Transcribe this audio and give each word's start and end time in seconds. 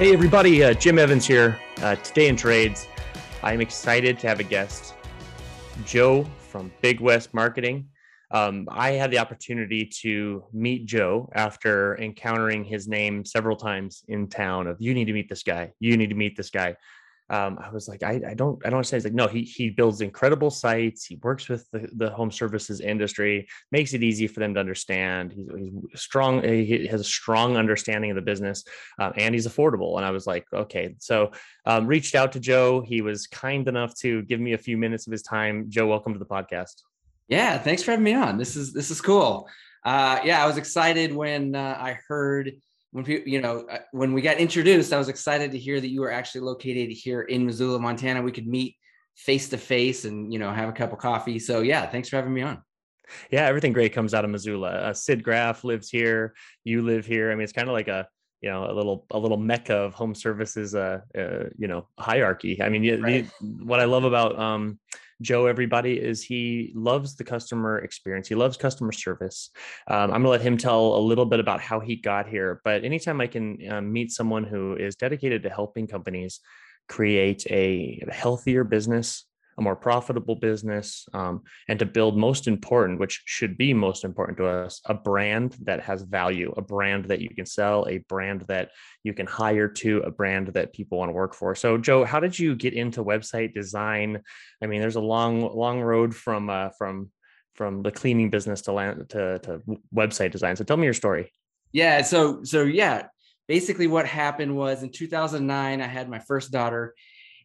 Hey, 0.00 0.14
everybody, 0.14 0.64
uh, 0.64 0.72
Jim 0.72 0.98
Evans 0.98 1.26
here. 1.26 1.60
Uh, 1.82 1.94
today 1.96 2.28
in 2.28 2.34
Trades, 2.34 2.88
I'm 3.42 3.60
excited 3.60 4.18
to 4.20 4.28
have 4.28 4.40
a 4.40 4.42
guest, 4.42 4.94
Joe 5.84 6.24
from 6.38 6.72
Big 6.80 7.00
West 7.00 7.34
Marketing. 7.34 7.86
Um, 8.30 8.66
I 8.70 8.92
had 8.92 9.10
the 9.10 9.18
opportunity 9.18 9.84
to 10.00 10.42
meet 10.54 10.86
Joe 10.86 11.28
after 11.34 12.00
encountering 12.00 12.64
his 12.64 12.88
name 12.88 13.26
several 13.26 13.56
times 13.56 14.02
in 14.08 14.28
town. 14.28 14.68
Of 14.68 14.80
you 14.80 14.94
need 14.94 15.04
to 15.04 15.12
meet 15.12 15.28
this 15.28 15.42
guy. 15.42 15.74
You 15.80 15.98
need 15.98 16.08
to 16.08 16.16
meet 16.16 16.34
this 16.34 16.48
guy 16.48 16.76
um, 17.30 17.58
I 17.62 17.70
was 17.70 17.88
like, 17.88 18.02
I, 18.02 18.20
I 18.28 18.34
don't, 18.34 18.60
I 18.66 18.70
don't 18.70 18.84
say 18.84 18.96
He's 18.96 19.04
like, 19.04 19.14
no, 19.14 19.28
he 19.28 19.42
he 19.42 19.70
builds 19.70 20.00
incredible 20.00 20.50
sites. 20.50 21.06
He 21.06 21.16
works 21.22 21.48
with 21.48 21.70
the, 21.70 21.88
the 21.92 22.10
home 22.10 22.30
services 22.30 22.80
industry, 22.80 23.48
makes 23.70 23.94
it 23.94 24.02
easy 24.02 24.26
for 24.26 24.40
them 24.40 24.52
to 24.54 24.60
understand. 24.60 25.32
He's, 25.32 25.48
he's 25.56 26.00
strong. 26.00 26.42
He 26.42 26.86
has 26.88 27.00
a 27.00 27.04
strong 27.04 27.56
understanding 27.56 28.10
of 28.10 28.16
the 28.16 28.22
business, 28.22 28.64
uh, 28.98 29.12
and 29.16 29.34
he's 29.34 29.46
affordable. 29.46 29.96
And 29.96 30.04
I 30.04 30.10
was 30.10 30.26
like, 30.26 30.44
okay. 30.52 30.96
So 30.98 31.30
um, 31.64 31.86
reached 31.86 32.16
out 32.16 32.32
to 32.32 32.40
Joe. 32.40 32.80
He 32.80 33.00
was 33.00 33.28
kind 33.28 33.68
enough 33.68 33.94
to 34.00 34.22
give 34.22 34.40
me 34.40 34.54
a 34.54 34.58
few 34.58 34.76
minutes 34.76 35.06
of 35.06 35.12
his 35.12 35.22
time. 35.22 35.66
Joe, 35.68 35.86
welcome 35.86 36.12
to 36.12 36.18
the 36.18 36.26
podcast. 36.26 36.82
Yeah, 37.28 37.58
thanks 37.58 37.82
for 37.84 37.92
having 37.92 38.04
me 38.04 38.14
on. 38.14 38.38
This 38.38 38.56
is 38.56 38.72
this 38.72 38.90
is 38.90 39.00
cool. 39.00 39.48
Uh, 39.84 40.18
yeah, 40.24 40.42
I 40.42 40.46
was 40.46 40.56
excited 40.56 41.14
when 41.14 41.54
uh, 41.54 41.78
I 41.80 41.98
heard 42.08 42.52
when 42.92 43.04
people, 43.04 43.28
you 43.28 43.40
know, 43.40 43.66
uh, 43.70 43.78
when 43.92 44.12
we 44.12 44.20
got 44.20 44.38
introduced, 44.38 44.92
I 44.92 44.98
was 44.98 45.08
excited 45.08 45.52
to 45.52 45.58
hear 45.58 45.80
that 45.80 45.88
you 45.88 46.00
were 46.00 46.10
actually 46.10 46.42
located 46.42 46.90
here 46.90 47.22
in 47.22 47.46
Missoula, 47.46 47.78
Montana. 47.78 48.22
We 48.22 48.32
could 48.32 48.46
meet 48.46 48.76
face 49.16 49.48
to 49.50 49.58
face 49.58 50.04
and 50.04 50.32
you 50.32 50.38
know 50.38 50.52
have 50.52 50.68
a 50.68 50.72
cup 50.72 50.92
of 50.92 50.98
coffee. 50.98 51.38
So 51.38 51.60
yeah, 51.60 51.86
thanks 51.86 52.08
for 52.08 52.16
having 52.16 52.32
me 52.32 52.42
on. 52.42 52.62
Yeah, 53.30 53.46
everything 53.46 53.72
great 53.72 53.92
comes 53.92 54.14
out 54.14 54.24
of 54.24 54.30
Missoula. 54.30 54.70
Uh, 54.70 54.92
Sid 54.92 55.22
Graff 55.22 55.64
lives 55.64 55.90
here. 55.90 56.34
You 56.64 56.82
live 56.82 57.06
here. 57.06 57.30
I 57.30 57.34
mean, 57.34 57.42
it's 57.42 57.52
kind 57.52 57.68
of 57.68 57.72
like 57.72 57.88
a 57.88 58.08
you 58.40 58.50
know 58.50 58.70
a 58.70 58.72
little 58.72 59.06
a 59.10 59.18
little 59.18 59.36
mecca 59.36 59.74
of 59.74 59.94
home 59.94 60.14
services. 60.14 60.74
Uh, 60.74 61.00
uh 61.16 61.44
you 61.56 61.68
know 61.68 61.86
hierarchy. 61.98 62.60
I 62.62 62.68
mean, 62.68 63.02
right. 63.02 63.28
the, 63.40 63.64
what 63.64 63.80
I 63.80 63.84
love 63.84 64.04
about 64.04 64.38
um 64.38 64.78
Joe, 65.20 65.46
everybody, 65.46 65.94
is 65.98 66.22
he 66.22 66.72
loves 66.74 67.16
the 67.16 67.24
customer 67.24 67.78
experience. 67.78 68.28
He 68.28 68.34
loves 68.34 68.56
customer 68.56 68.92
service. 68.92 69.50
Um, 69.88 70.12
I'm 70.12 70.22
going 70.22 70.24
to 70.24 70.28
let 70.30 70.40
him 70.40 70.56
tell 70.56 70.96
a 70.96 71.00
little 71.00 71.26
bit 71.26 71.40
about 71.40 71.60
how 71.60 71.80
he 71.80 71.96
got 71.96 72.28
here. 72.28 72.60
But 72.64 72.84
anytime 72.84 73.20
I 73.20 73.26
can 73.26 73.58
um, 73.70 73.92
meet 73.92 74.12
someone 74.12 74.44
who 74.44 74.76
is 74.76 74.96
dedicated 74.96 75.42
to 75.42 75.50
helping 75.50 75.86
companies 75.86 76.40
create 76.88 77.46
a 77.50 78.02
healthier 78.10 78.64
business, 78.64 79.26
a 79.60 79.62
more 79.62 79.76
profitable 79.76 80.34
business, 80.34 81.06
um, 81.12 81.42
and 81.68 81.78
to 81.78 81.86
build 81.86 82.16
most 82.16 82.48
important, 82.48 82.98
which 82.98 83.22
should 83.26 83.56
be 83.56 83.72
most 83.74 84.04
important 84.04 84.38
to 84.38 84.46
us, 84.46 84.80
a 84.86 84.94
brand 84.94 85.56
that 85.62 85.80
has 85.82 86.02
value, 86.02 86.52
a 86.56 86.62
brand 86.62 87.04
that 87.04 87.20
you 87.20 87.28
can 87.28 87.46
sell, 87.46 87.86
a 87.88 87.98
brand 88.08 88.44
that 88.48 88.70
you 89.04 89.12
can 89.12 89.26
hire 89.26 89.68
to, 89.68 89.98
a 89.98 90.10
brand 90.10 90.48
that 90.48 90.72
people 90.72 90.98
want 90.98 91.10
to 91.10 91.12
work 91.12 91.34
for. 91.34 91.54
So, 91.54 91.78
Joe, 91.78 92.04
how 92.04 92.18
did 92.18 92.38
you 92.38 92.56
get 92.56 92.74
into 92.74 93.04
website 93.04 93.54
design? 93.54 94.22
I 94.62 94.66
mean, 94.66 94.80
there's 94.80 94.96
a 94.96 95.00
long, 95.00 95.42
long 95.54 95.80
road 95.80 96.14
from 96.14 96.50
uh, 96.50 96.70
from 96.70 97.10
from 97.54 97.82
the 97.82 97.90
cleaning 97.90 98.30
business 98.30 98.62
to 98.62 98.72
land 98.72 99.10
to, 99.10 99.38
to 99.40 99.60
website 99.94 100.32
design. 100.32 100.56
So, 100.56 100.64
tell 100.64 100.78
me 100.78 100.84
your 100.84 100.94
story. 100.94 101.30
Yeah. 101.72 102.02
So, 102.02 102.42
so 102.42 102.64
yeah. 102.64 103.06
Basically, 103.46 103.88
what 103.88 104.06
happened 104.06 104.56
was 104.56 104.84
in 104.84 104.92
2009, 104.92 105.80
I 105.80 105.86
had 105.86 106.08
my 106.08 106.20
first 106.20 106.52
daughter 106.52 106.94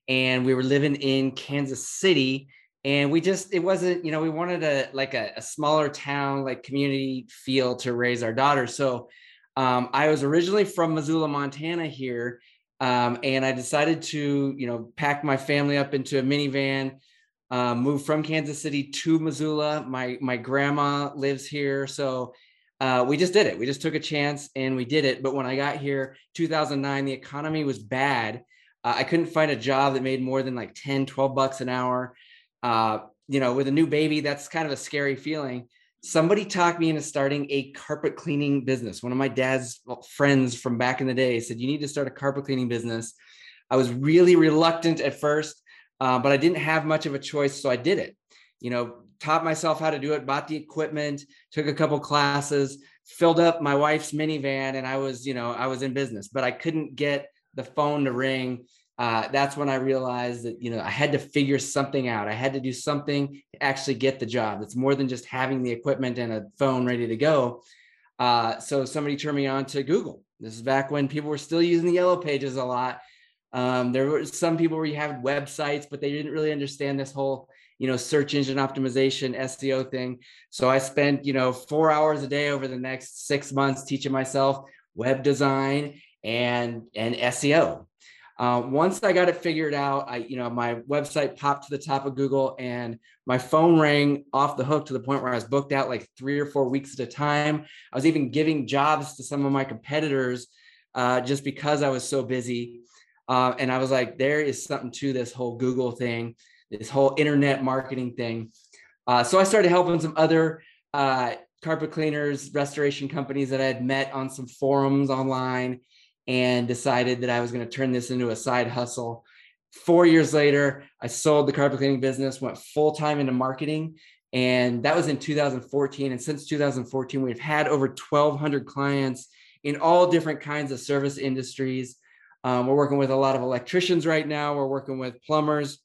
and 0.07 0.45
we 0.45 0.53
were 0.53 0.63
living 0.63 0.95
in 0.95 1.31
Kansas 1.31 1.87
City 1.87 2.47
and 2.85 3.11
we 3.11 3.19
just 3.19 3.51
it 3.53 3.59
wasn't 3.59 4.05
you 4.05 4.11
know 4.11 4.21
we 4.21 4.29
wanted 4.29 4.63
a 4.63 4.87
like 4.93 5.13
a, 5.15 5.31
a 5.35 5.41
smaller 5.41 5.89
town 5.89 6.45
like 6.45 6.63
community 6.63 7.25
feel 7.29 7.75
to 7.75 7.93
raise 7.93 8.23
our 8.23 8.31
daughter 8.31 8.67
so 8.67 9.09
um, 9.57 9.89
i 9.91 10.07
was 10.07 10.23
originally 10.23 10.63
from 10.63 10.93
missoula 10.93 11.27
montana 11.27 11.87
here 11.87 12.39
um, 12.79 13.17
and 13.23 13.43
i 13.43 13.51
decided 13.51 14.01
to 14.01 14.53
you 14.55 14.67
know 14.67 14.91
pack 14.95 15.23
my 15.23 15.35
family 15.35 15.77
up 15.77 15.93
into 15.93 16.19
a 16.19 16.23
minivan 16.23 16.97
uh, 17.51 17.75
move 17.75 18.05
from 18.05 18.23
kansas 18.23 18.61
city 18.61 18.83
to 18.83 19.19
missoula. 19.19 19.85
My 19.88 20.17
my 20.21 20.38
grandma 20.38 21.11
lives 21.15 21.45
here 21.45 21.88
so 21.88 22.33
uh, 22.81 23.05
we 23.07 23.15
just 23.15 23.31
did 23.31 23.47
it. 23.47 23.57
We 23.57 23.65
just 23.65 23.81
took 23.81 23.95
a 23.95 24.01
chance 24.01 24.49
and 24.53 24.75
we 24.75 24.83
did 24.83 25.05
it. 25.05 25.23
But 25.23 25.33
when 25.33 25.45
i 25.45 25.55
got 25.55 25.77
here 25.77 26.17
2009 26.33 27.05
the 27.05 27.13
economy 27.13 27.63
was 27.63 27.79
bad 27.79 28.44
uh, 28.85 28.94
I 28.97 29.03
couldn't 29.03 29.25
find 29.25 29.50
a 29.50 29.56
job 29.56 29.96
that 29.96 30.03
made 30.03 30.22
more 30.22 30.44
than 30.44 30.53
like 30.53 30.75
10, 30.75 31.07
12 31.07 31.35
bucks 31.35 31.59
an 31.59 31.69
hour. 31.69 32.16
Uh, 32.62 33.00
you 33.28 33.40
know, 33.40 33.53
with 33.53 33.68
a 33.68 33.72
new 33.72 33.88
baby, 33.88 34.19
that's 34.19 34.47
kind 34.47 34.68
of 34.68 34.72
a 34.72 34.78
scary 34.78 35.16
feeling. 35.16 35.68
Somebody 36.03 36.46
talked 36.46 36.79
me 36.79 36.90
into 36.90 37.01
starting 37.01 37.47
a 37.50 37.72
carpet 37.72 38.16
cleaning 38.16 38.63
business. 38.63 39.01
One 39.01 39.12
of 39.12 39.18
my 39.18 39.28
dad's 39.28 39.81
friends 40.12 40.56
from 40.62 40.78
back 40.78 41.01
in 41.01 41.07
the 41.07 41.16
day 41.16 41.40
said, 41.40 41.59
You 41.59 41.66
need 41.66 41.81
to 41.81 41.88
start 41.88 42.07
a 42.07 42.12
carpet 42.12 42.45
cleaning 42.45 42.68
business. 42.68 43.16
I 43.72 43.75
was 43.75 43.91
really 43.91 44.35
reluctant 44.35 45.01
at 45.01 45.19
first, 45.19 45.59
uh, 46.00 46.19
but 46.19 46.31
I 46.31 46.38
didn't 46.38 46.59
have 46.59 46.85
much 46.85 47.07
of 47.07 47.16
a 47.16 47.19
choice. 47.19 47.59
So 47.59 47.72
I 47.72 47.78
did 47.78 47.97
it. 47.97 48.16
You 48.59 48.69
know, 48.69 48.97
taught 49.19 49.44
myself 49.44 49.79
how 49.79 49.90
to 49.90 49.97
do 49.97 50.13
it, 50.13 50.28
bought 50.28 50.47
the 50.47 50.57
equipment, 50.57 51.24
took 51.51 51.66
a 51.66 51.74
couple 51.74 52.00
classes, 52.00 52.84
filled 53.07 53.40
up 53.40 53.63
my 53.63 53.74
wife's 53.74 54.12
minivan, 54.12 54.75
and 54.75 54.85
I 54.85 54.97
was, 54.97 55.25
you 55.25 55.34
know, 55.34 55.53
I 55.53 55.66
was 55.66 55.81
in 55.81 55.94
business, 55.94 56.28
but 56.28 56.44
I 56.44 56.51
couldn't 56.51 56.95
get 56.95 57.29
the 57.55 57.63
phone 57.63 58.05
to 58.05 58.11
ring, 58.11 58.66
uh, 58.97 59.27
that's 59.27 59.57
when 59.57 59.69
I 59.69 59.75
realized 59.75 60.43
that 60.43 60.61
you 60.61 60.71
know 60.71 60.79
I 60.79 60.89
had 60.89 61.11
to 61.11 61.19
figure 61.19 61.59
something 61.59 62.07
out. 62.07 62.27
I 62.27 62.33
had 62.33 62.53
to 62.53 62.59
do 62.59 62.71
something 62.71 63.41
to 63.53 63.63
actually 63.63 63.95
get 63.95 64.19
the 64.19 64.25
job. 64.25 64.61
It's 64.61 64.75
more 64.75 64.95
than 64.95 65.09
just 65.09 65.25
having 65.25 65.63
the 65.63 65.71
equipment 65.71 66.17
and 66.17 66.31
a 66.31 66.45
phone 66.57 66.85
ready 66.85 67.07
to 67.07 67.17
go. 67.17 67.61
Uh, 68.19 68.59
so 68.59 68.85
somebody 68.85 69.17
turned 69.17 69.35
me 69.35 69.47
on 69.47 69.65
to 69.65 69.83
Google. 69.83 70.23
This 70.39 70.55
is 70.55 70.61
back 70.61 70.91
when 70.91 71.09
people 71.09 71.29
were 71.29 71.38
still 71.38 71.61
using 71.61 71.88
the 71.88 71.94
yellow 71.94 72.17
pages 72.17 72.55
a 72.55 72.63
lot. 72.63 73.01
Um, 73.51 73.91
there 73.91 74.07
were 74.07 74.25
some 74.25 74.57
people 74.57 74.77
where 74.77 74.85
you 74.85 74.95
had 74.95 75.23
websites, 75.23 75.88
but 75.89 75.99
they 75.99 76.11
didn't 76.11 76.31
really 76.31 76.51
understand 76.51 76.99
this 76.99 77.11
whole 77.11 77.49
you 77.79 77.88
know 77.88 77.97
search 77.97 78.33
engine 78.33 78.57
optimization 78.57 79.38
SEO 79.38 79.91
thing. 79.91 80.19
So 80.49 80.69
I 80.69 80.77
spent 80.77 81.25
you 81.25 81.33
know 81.33 81.51
four 81.51 81.91
hours 81.91 82.23
a 82.23 82.27
day 82.27 82.49
over 82.49 82.69
the 82.69 82.79
next 82.79 83.27
six 83.27 83.51
months 83.51 83.83
teaching 83.83 84.13
myself 84.13 84.65
web 84.95 85.23
design 85.23 85.99
and 86.25 86.88
and 86.96 87.16
SEO. 87.16 87.86
Uh, 88.38 88.62
once 88.66 89.02
I 89.02 89.13
got 89.13 89.30
it 89.30 89.38
figured 89.38 89.74
out, 89.74 90.09
I 90.09 90.18
you 90.18 90.36
know 90.36 90.50
my 90.50 90.75
website 90.75 91.38
popped 91.38 91.69
to 91.69 91.78
the 91.78 91.81
top 91.81 92.06
of 92.06 92.16
Google 92.16 92.56
and 92.59 93.00
my 93.25 93.38
phone 93.38 93.80
rang 93.80 94.25
off 94.34 94.58
the 94.58 94.66
hook 94.66 94.88
to 94.88 94.94
the 94.94 95.00
point 95.00 95.24
where 95.24 95.31
I 95.31 95.36
was 95.36 95.46
booked 95.46 95.72
out 95.72 95.88
like 95.88 96.09
three 96.18 96.40
or 96.40 96.46
four 96.46 96.68
weeks 96.68 97.00
at 97.00 97.08
a 97.08 97.09
time. 97.09 97.66
I 97.94 97.96
was 97.96 98.06
even 98.06 98.31
giving 98.31 98.68
jobs 98.68 99.16
to 99.16 99.24
some 99.24 99.46
of 99.46 99.52
my 99.52 99.63
competitors 99.63 100.47
uh, 100.96 101.22
just 101.22 101.44
because 101.44 101.81
I 101.81 101.90
was 101.90 102.03
so 102.03 102.24
busy. 102.24 102.81
Uh, 103.28 103.53
and 103.57 103.72
I 103.72 103.78
was 103.78 103.90
like, 103.90 104.18
there 104.18 104.42
is 104.42 104.63
something 104.63 104.92
to 104.92 105.13
this 105.13 105.34
whole 105.34 105.57
Google 105.57 105.92
thing, 105.92 106.36
this 106.69 106.90
whole 106.90 107.16
internet 107.18 107.63
marketing 107.63 108.13
thing. 108.13 108.52
Uh, 109.07 109.24
so 109.24 109.40
I 109.40 109.44
started 109.44 109.69
helping 109.69 110.00
some 110.00 110.13
other 110.18 110.62
uh, 110.94 111.34
carpet 111.63 111.92
cleaners, 111.92 112.52
restoration 112.53 113.07
companies 113.07 113.50
that 113.50 113.62
I 113.62 113.66
had 113.66 113.84
met 113.84 114.13
on 114.13 114.30
some 114.30 114.47
forums 114.47 115.09
online 115.09 115.80
and 116.28 116.68
decided 116.68 117.22
that 117.22 117.30
I 117.30 117.41
was 117.41 117.52
going 117.52 117.66
to 117.66 117.72
turn 117.72 117.91
this 117.91 118.12
into 118.12 118.30
a 118.30 118.36
side 118.36 118.68
hustle. 118.68 119.25
Four 119.72 120.06
years 120.06 120.34
later, 120.34 120.84
I 121.02 121.08
sold 121.08 121.47
the 121.47 121.53
carpet 121.53 121.80
cleaning 121.80 122.00
business, 122.00 122.41
went 122.41 122.58
full 122.58 122.94
time 122.94 123.19
into 123.19 123.34
marketing, 123.34 123.96
and 124.34 124.84
that 124.84 124.96
was 124.96 125.08
in 125.08 125.18
2014. 125.18 126.12
And 126.12 126.22
since 126.22 126.47
2014, 126.47 127.22
we've 127.22 127.40
had 127.40 127.68
over 127.68 127.88
1,200 127.88 128.66
clients 128.66 129.28
in 129.63 129.78
all 129.78 130.08
different 130.08 130.41
kinds 130.41 130.72
of 130.72 130.80
service 130.80 131.18
industries. 131.18 131.97
Um, 132.44 132.68
we're 132.68 132.75
working 132.75 132.97
with 132.97 133.12
a 133.12 133.16
lot 133.16 133.36
of 133.36 133.42
electricians 133.42 134.06
right 134.06 134.28
now. 134.28 134.56
We're 134.56 134.68
working 134.68 135.00
with 135.00 135.22
plumbers, 135.24 135.80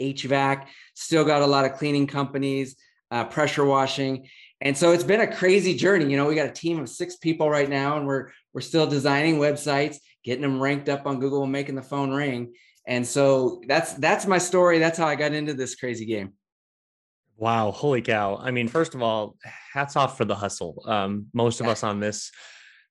HVAC, 0.00 0.66
still 0.94 1.24
got 1.24 1.42
a 1.42 1.46
lot 1.46 1.64
of 1.64 1.74
cleaning 1.74 2.06
companies, 2.06 2.76
uh, 3.10 3.24
pressure 3.24 3.64
washing. 3.64 4.28
And 4.60 4.76
so 4.76 4.92
it's 4.92 5.04
been 5.04 5.20
a 5.20 5.32
crazy 5.32 5.74
journey. 5.74 6.10
You 6.10 6.16
know, 6.16 6.26
we 6.26 6.34
got 6.34 6.48
a 6.48 6.52
team 6.52 6.80
of 6.80 6.88
six 6.88 7.16
people 7.16 7.48
right 7.48 7.68
now, 7.68 7.96
and 7.96 8.06
we're 8.06 8.30
we're 8.58 8.62
still 8.62 8.88
designing 8.88 9.36
websites, 9.36 9.98
getting 10.24 10.42
them 10.42 10.60
ranked 10.60 10.88
up 10.88 11.06
on 11.06 11.20
Google, 11.20 11.44
and 11.44 11.52
making 11.52 11.76
the 11.76 11.82
phone 11.82 12.10
ring. 12.10 12.54
And 12.88 13.06
so 13.06 13.62
that's 13.68 13.94
that's 13.94 14.26
my 14.26 14.38
story. 14.38 14.80
That's 14.80 14.98
how 14.98 15.06
I 15.06 15.14
got 15.14 15.32
into 15.32 15.54
this 15.54 15.76
crazy 15.76 16.04
game. 16.04 16.32
Wow, 17.36 17.70
holy 17.70 18.02
cow! 18.02 18.36
I 18.36 18.50
mean, 18.50 18.66
first 18.66 18.96
of 18.96 19.02
all, 19.02 19.36
hats 19.72 19.94
off 19.94 20.16
for 20.18 20.24
the 20.24 20.34
hustle. 20.34 20.82
Um, 20.86 21.26
most 21.32 21.60
of 21.60 21.68
us 21.68 21.84
on 21.84 22.00
this 22.00 22.32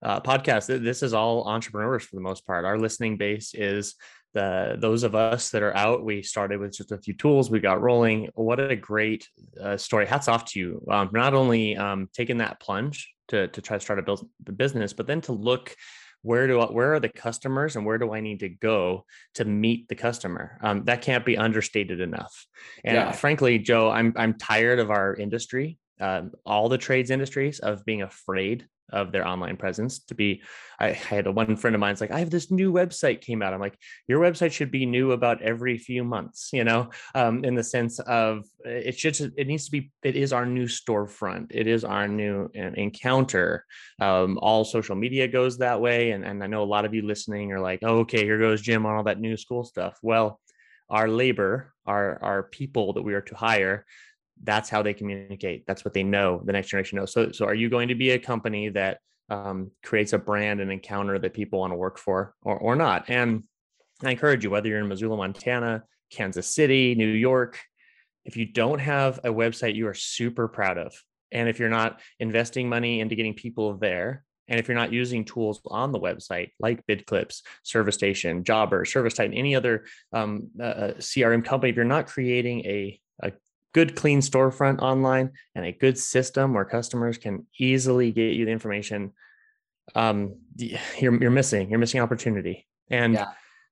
uh, 0.01 0.21
podcast, 0.21 0.67
this 0.67 1.03
is 1.03 1.13
all 1.13 1.49
entrepreneurs 1.49 2.05
for 2.05 2.15
the 2.15 2.21
most 2.21 2.47
part. 2.47 2.63
Our 2.63 2.79
listening 2.79 3.17
base 3.17 3.53
is 3.53 3.95
the 4.33 4.77
those 4.79 5.03
of 5.03 5.15
us 5.15 5.49
that 5.49 5.63
are 5.63 5.75
out 5.75 6.05
we 6.05 6.23
started 6.23 6.61
with 6.61 6.77
just 6.77 6.93
a 6.93 6.97
few 6.97 7.13
tools 7.13 7.49
we 7.49 7.61
got 7.61 7.81
rolling 7.81 8.29
what 8.35 8.59
a 8.59 8.75
great 8.75 9.27
uh, 9.61 9.77
story 9.77 10.05
hats 10.05 10.27
off 10.27 10.43
to 10.43 10.59
you 10.59 10.85
um, 10.91 11.09
not 11.13 11.33
only 11.33 11.77
um, 11.77 12.09
taking 12.13 12.37
that 12.37 12.59
plunge 12.59 13.15
to, 13.29 13.47
to 13.47 13.61
try 13.61 13.77
to 13.77 13.83
start 13.83 13.99
a 13.99 14.01
build 14.01 14.27
the 14.43 14.51
business 14.51 14.93
but 14.93 15.07
then 15.07 15.21
to 15.21 15.33
look 15.33 15.75
where 16.21 16.47
do 16.47 16.59
I, 16.59 16.65
where 16.65 16.93
are 16.93 16.99
the 16.99 17.09
customers 17.09 17.75
and 17.75 17.85
where 17.85 17.97
do 17.97 18.13
I 18.13 18.19
need 18.19 18.39
to 18.39 18.49
go 18.49 19.05
to 19.35 19.45
meet 19.45 19.87
the 19.87 19.95
customer? 19.95 20.57
Um, 20.61 20.83
that 20.85 21.01
can't 21.01 21.25
be 21.25 21.37
understated 21.37 22.01
enough. 22.01 22.45
And 22.83 22.95
yeah. 22.95 23.11
frankly, 23.11 23.59
Joe, 23.59 23.89
I'm 23.89 24.13
I'm 24.17 24.33
tired 24.33 24.79
of 24.79 24.89
our 24.89 25.15
industry, 25.15 25.77
uh, 26.01 26.23
all 26.45 26.69
the 26.69 26.77
trades 26.77 27.11
industries, 27.11 27.59
of 27.59 27.85
being 27.85 28.01
afraid 28.01 28.67
of 28.91 29.11
their 29.11 29.27
online 29.27 29.57
presence 29.57 29.99
to 29.99 30.15
be 30.15 30.41
I, 30.79 30.89
I 30.89 30.93
had 30.93 31.27
a 31.27 31.31
one 31.31 31.55
friend 31.55 31.75
of 31.75 31.79
mine's 31.79 32.01
like 32.01 32.11
i 32.11 32.19
have 32.19 32.29
this 32.29 32.51
new 32.51 32.71
website 32.71 33.21
came 33.21 33.41
out. 33.41 33.53
I'm 33.53 33.59
like 33.59 33.77
your 34.07 34.21
website 34.21 34.51
should 34.51 34.71
be 34.71 34.85
new 34.85 35.11
about 35.11 35.41
every 35.41 35.77
few 35.77 36.03
months 36.03 36.49
you 36.53 36.63
know? 36.63 36.89
Um, 37.15 37.43
in 37.43 37.55
the 37.55 37.63
sense 37.63 37.99
of 37.99 38.45
it 38.63 38.97
should 38.97 39.19
it 39.37 39.47
needs 39.47 39.65
to 39.65 39.71
be 39.71 39.91
it 40.03 40.15
is 40.15 40.33
our 40.33 40.45
new 40.45 40.65
storefront. 40.65 41.47
It 41.51 41.67
is 41.67 41.83
our 41.83 42.07
new 42.07 42.49
encounter. 42.53 43.65
Um, 43.99 44.37
all 44.41 44.65
social 44.65 44.95
media 44.95 45.27
goes 45.27 45.57
that 45.57 45.81
way 45.81 46.11
and, 46.11 46.23
and 46.25 46.43
i 46.43 46.47
know 46.47 46.63
a 46.63 46.73
lot 46.75 46.85
of 46.85 46.93
you 46.93 47.01
listening 47.01 47.51
are 47.51 47.59
like 47.59 47.79
oh, 47.83 47.99
okay 47.99 48.23
here 48.23 48.39
goes 48.39 48.61
jim 48.61 48.85
on 48.85 48.95
all 48.95 49.03
that 49.03 49.19
new 49.19 49.37
school 49.37 49.63
stuff. 49.63 49.97
Well 50.01 50.39
our 50.89 51.07
labor 51.09 51.73
our 51.85 52.17
our 52.23 52.43
people 52.43 52.93
that 52.93 53.01
we 53.01 53.13
are 53.13 53.21
to 53.21 53.35
hire 53.35 53.85
that's 54.43 54.69
how 54.69 54.81
they 54.81 54.93
communicate. 54.93 55.65
That's 55.67 55.83
what 55.83 55.93
they 55.93 56.03
know 56.03 56.41
the 56.45 56.53
next 56.53 56.69
generation 56.69 56.97
knows. 56.97 57.13
So 57.13 57.31
so 57.31 57.45
are 57.45 57.55
you 57.55 57.69
going 57.69 57.89
to 57.89 57.95
be 57.95 58.11
a 58.11 58.19
company 58.19 58.69
that 58.69 58.99
um, 59.29 59.71
creates 59.83 60.13
a 60.13 60.17
brand 60.17 60.61
and 60.61 60.71
encounter 60.71 61.19
that 61.19 61.33
people 61.33 61.59
want 61.59 61.71
to 61.71 61.77
work 61.77 61.97
for 61.97 62.33
or, 62.41 62.57
or 62.57 62.75
not? 62.75 63.09
And 63.09 63.43
i 64.03 64.11
encourage 64.11 64.43
you 64.43 64.49
whether 64.49 64.67
you're 64.67 64.79
in 64.79 64.87
missoula 64.87 65.17
montana 65.17 65.83
kansas 66.11 66.47
city 66.47 66.95
new 66.95 67.07
york 67.07 67.59
if 68.25 68.37
you 68.37 68.45
don't 68.45 68.79
have 68.79 69.19
a 69.19 69.29
website 69.29 69.75
you 69.75 69.87
are 69.87 69.93
super 69.93 70.47
proud 70.47 70.77
of 70.77 70.93
and 71.31 71.49
if 71.49 71.59
you're 71.59 71.69
not 71.69 71.99
investing 72.19 72.69
money 72.69 72.99
into 72.99 73.15
getting 73.15 73.33
people 73.33 73.77
there 73.77 74.23
and 74.47 74.59
if 74.59 74.67
you're 74.67 74.77
not 74.77 74.93
using 74.93 75.25
tools 75.25 75.59
on 75.67 75.91
the 75.91 75.99
website 75.99 76.51
like 76.57 76.85
BidClips, 76.87 77.41
ServiceStation, 77.65 78.43
Jobber, 78.43 78.85
ServiceTitan, 78.85 79.37
any 79.37 79.55
other 79.55 79.83
um, 80.13 80.47
uh, 80.57 80.93
CRM 80.99 81.43
company, 81.43 81.69
if 81.69 81.75
you're 81.75 81.83
not 81.83 82.07
creating 82.07 82.61
a 82.61 82.97
good 83.77 83.95
clean 83.95 84.21
storefront 84.21 84.79
online 84.79 85.31
and 85.53 85.63
a 85.63 85.71
good 85.71 85.99
system 85.99 86.51
where 86.51 86.65
customers 86.65 87.19
can 87.19 87.45
easily 87.59 88.11
get 88.11 88.33
you 88.33 88.43
the 88.43 88.51
information 88.51 89.13
um 89.93 90.33
you're, 90.55 91.21
you're 91.21 91.29
missing 91.29 91.69
you're 91.69 91.77
missing 91.77 92.01
opportunity 92.01 92.65
and 92.89 93.13
yeah. 93.13 93.27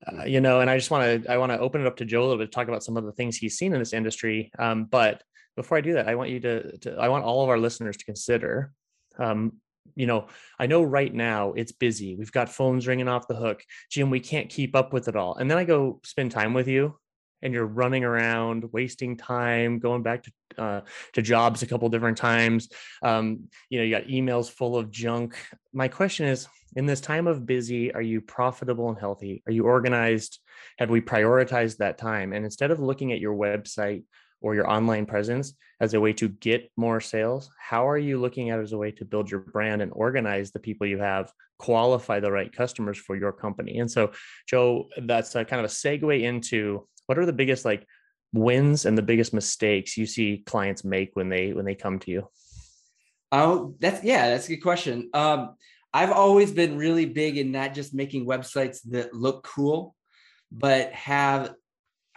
uh, 0.07 0.24
you 0.24 0.40
know 0.42 0.60
and 0.60 0.69
i 0.69 0.78
just 0.78 0.92
want 0.92 1.24
to 1.24 1.31
i 1.31 1.38
want 1.38 1.52
to 1.52 1.57
open 1.57 1.81
it 1.81 1.88
up 1.88 1.98
to 1.98 2.06
joe 2.06 2.22
a 2.22 2.25
little 2.25 2.38
bit 2.38 2.52
to 2.52 2.56
talk 2.56 2.68
about 2.68 2.84
some 2.84 2.98
of 2.98 3.04
the 3.04 3.12
things 3.13 3.36
he's 3.36 3.57
seen 3.57 3.74
in 3.74 3.80
this 3.80 3.94
industry 3.94 4.52
um, 4.60 4.86
but 4.86 5.24
before 5.56 5.75
i 5.75 5.81
do 5.81 5.94
that 5.94 6.08
i 6.08 6.13
want 6.13 6.30
you 6.30 6.40
to, 6.40 6.78
to 6.78 6.96
i 6.98 7.10
want 7.10 7.25
all 7.25 7.42
of 7.42 7.50
our 7.50 7.58
listeners 7.58 7.98
to 7.98 8.06
consider 8.06 8.72
um, 9.18 9.54
you 9.96 10.08
know, 10.08 10.28
I 10.60 10.66
know 10.66 10.81
right 10.81 11.13
now 11.13 11.54
it's 11.54 11.72
busy. 11.72 12.16
We've 12.16 12.31
got 12.31 12.50
phones 12.50 12.88
ringing 12.88 13.08
off 13.08 13.28
the 13.28 13.36
hook. 13.36 13.63
Jim, 13.92 14.10
we 14.10 14.19
can't 14.19 14.50
keep 14.50 14.75
up 14.75 14.92
with 14.92 15.08
it 15.08 15.16
all. 15.16 15.36
And 15.36 15.50
then 15.50 15.60
I 15.60 15.63
go 15.63 16.01
spend 16.04 16.31
time 16.31 16.54
with 16.54 16.68
you 16.68 16.98
and 17.45 17.53
you're 17.53 17.65
running 17.65 18.03
around 18.03 18.65
wasting 18.74 19.15
time 19.15 19.77
going 19.77 20.01
back 20.01 20.24
to 20.24 20.31
uh, 20.57 20.81
to 21.13 21.21
jobs 21.21 21.62
a 21.62 21.68
couple 21.68 21.88
different 21.89 22.18
times 22.18 22.69
um, 23.03 23.47
you 23.69 23.77
know 23.77 23.86
you 23.86 23.95
got 23.95 24.07
emails 24.07 24.50
full 24.50 24.75
of 24.75 24.89
junk. 24.89 25.36
My 25.74 25.88
question 25.88 26.25
is 26.25 26.47
in 26.75 26.86
this 26.86 27.01
time 27.01 27.27
of 27.27 27.45
busy 27.45 27.94
are 27.94 28.01
you 28.01 28.19
profitable 28.19 28.89
and 28.89 28.97
healthy? 28.97 29.44
Are 29.45 29.51
you 29.51 29.63
organized? 29.65 30.39
Have 30.80 30.89
we 30.89 31.01
prioritized 31.01 31.77
that 31.77 31.97
time? 31.97 32.33
And 32.33 32.44
instead 32.44 32.71
of 32.71 32.80
looking 32.80 33.13
at 33.13 33.19
your 33.19 33.36
website 33.36 34.03
or 34.41 34.56
your 34.56 34.69
online 34.69 35.06
presence 35.06 35.53
as 35.80 35.94
a 35.94 36.00
way 36.00 36.13
to 36.13 36.30
get 36.30 36.71
more 36.77 37.01
sales 37.01 37.50
how 37.57 37.88
are 37.88 37.98
you 37.98 38.19
looking 38.19 38.50
at 38.50 38.59
it 38.59 38.63
as 38.63 38.74
a 38.74 38.77
way 38.77 38.91
to 38.91 39.03
build 39.03 39.30
your 39.30 39.39
brand 39.39 39.81
and 39.81 39.91
organize 39.94 40.51
the 40.51 40.59
people 40.59 40.88
you 40.88 41.00
have 41.00 41.31
qualify 41.57 42.19
the 42.19 42.31
right 42.31 42.51
customers 42.51 42.98
for 42.98 43.15
your 43.15 43.31
company? 43.31 43.80
And 43.80 43.91
so 43.91 44.12
joe 44.48 44.88
that's 45.03 45.36
a 45.36 45.45
kind 45.45 45.59
of 45.63 45.71
a 45.71 45.74
segue 45.74 46.21
into 46.21 46.88
what 47.06 47.18
are 47.18 47.25
the 47.25 47.34
biggest 47.34 47.66
like 47.66 47.88
wins 48.34 48.86
and 48.86 48.98
the 48.98 49.02
biggest 49.02 49.34
mistakes 49.34 49.98
you 49.98 50.06
see 50.06 50.44
clients 50.46 50.84
make 50.84 51.12
when 51.13 51.30
they 51.30 51.54
when 51.54 51.66
they 51.66 51.75
come 51.75 52.00
to 52.00 52.12
you? 52.12 52.30
Oh 53.31 53.75
that's 53.80 54.04
yeah 54.04 54.30
that's 54.30 54.46
a 54.48 54.56
good 54.56 54.63
question. 54.63 55.10
Um 55.13 55.56
i've 55.94 56.12
always 56.12 56.52
been 56.52 56.78
really 56.78 57.06
big 57.06 57.38
in 57.38 57.52
not 57.52 57.74
just 57.74 57.94
making 57.94 58.25
websites 58.25 58.80
that 58.90 59.13
look 59.13 59.46
cool 59.46 59.96
but 60.52 60.92
have 60.92 61.54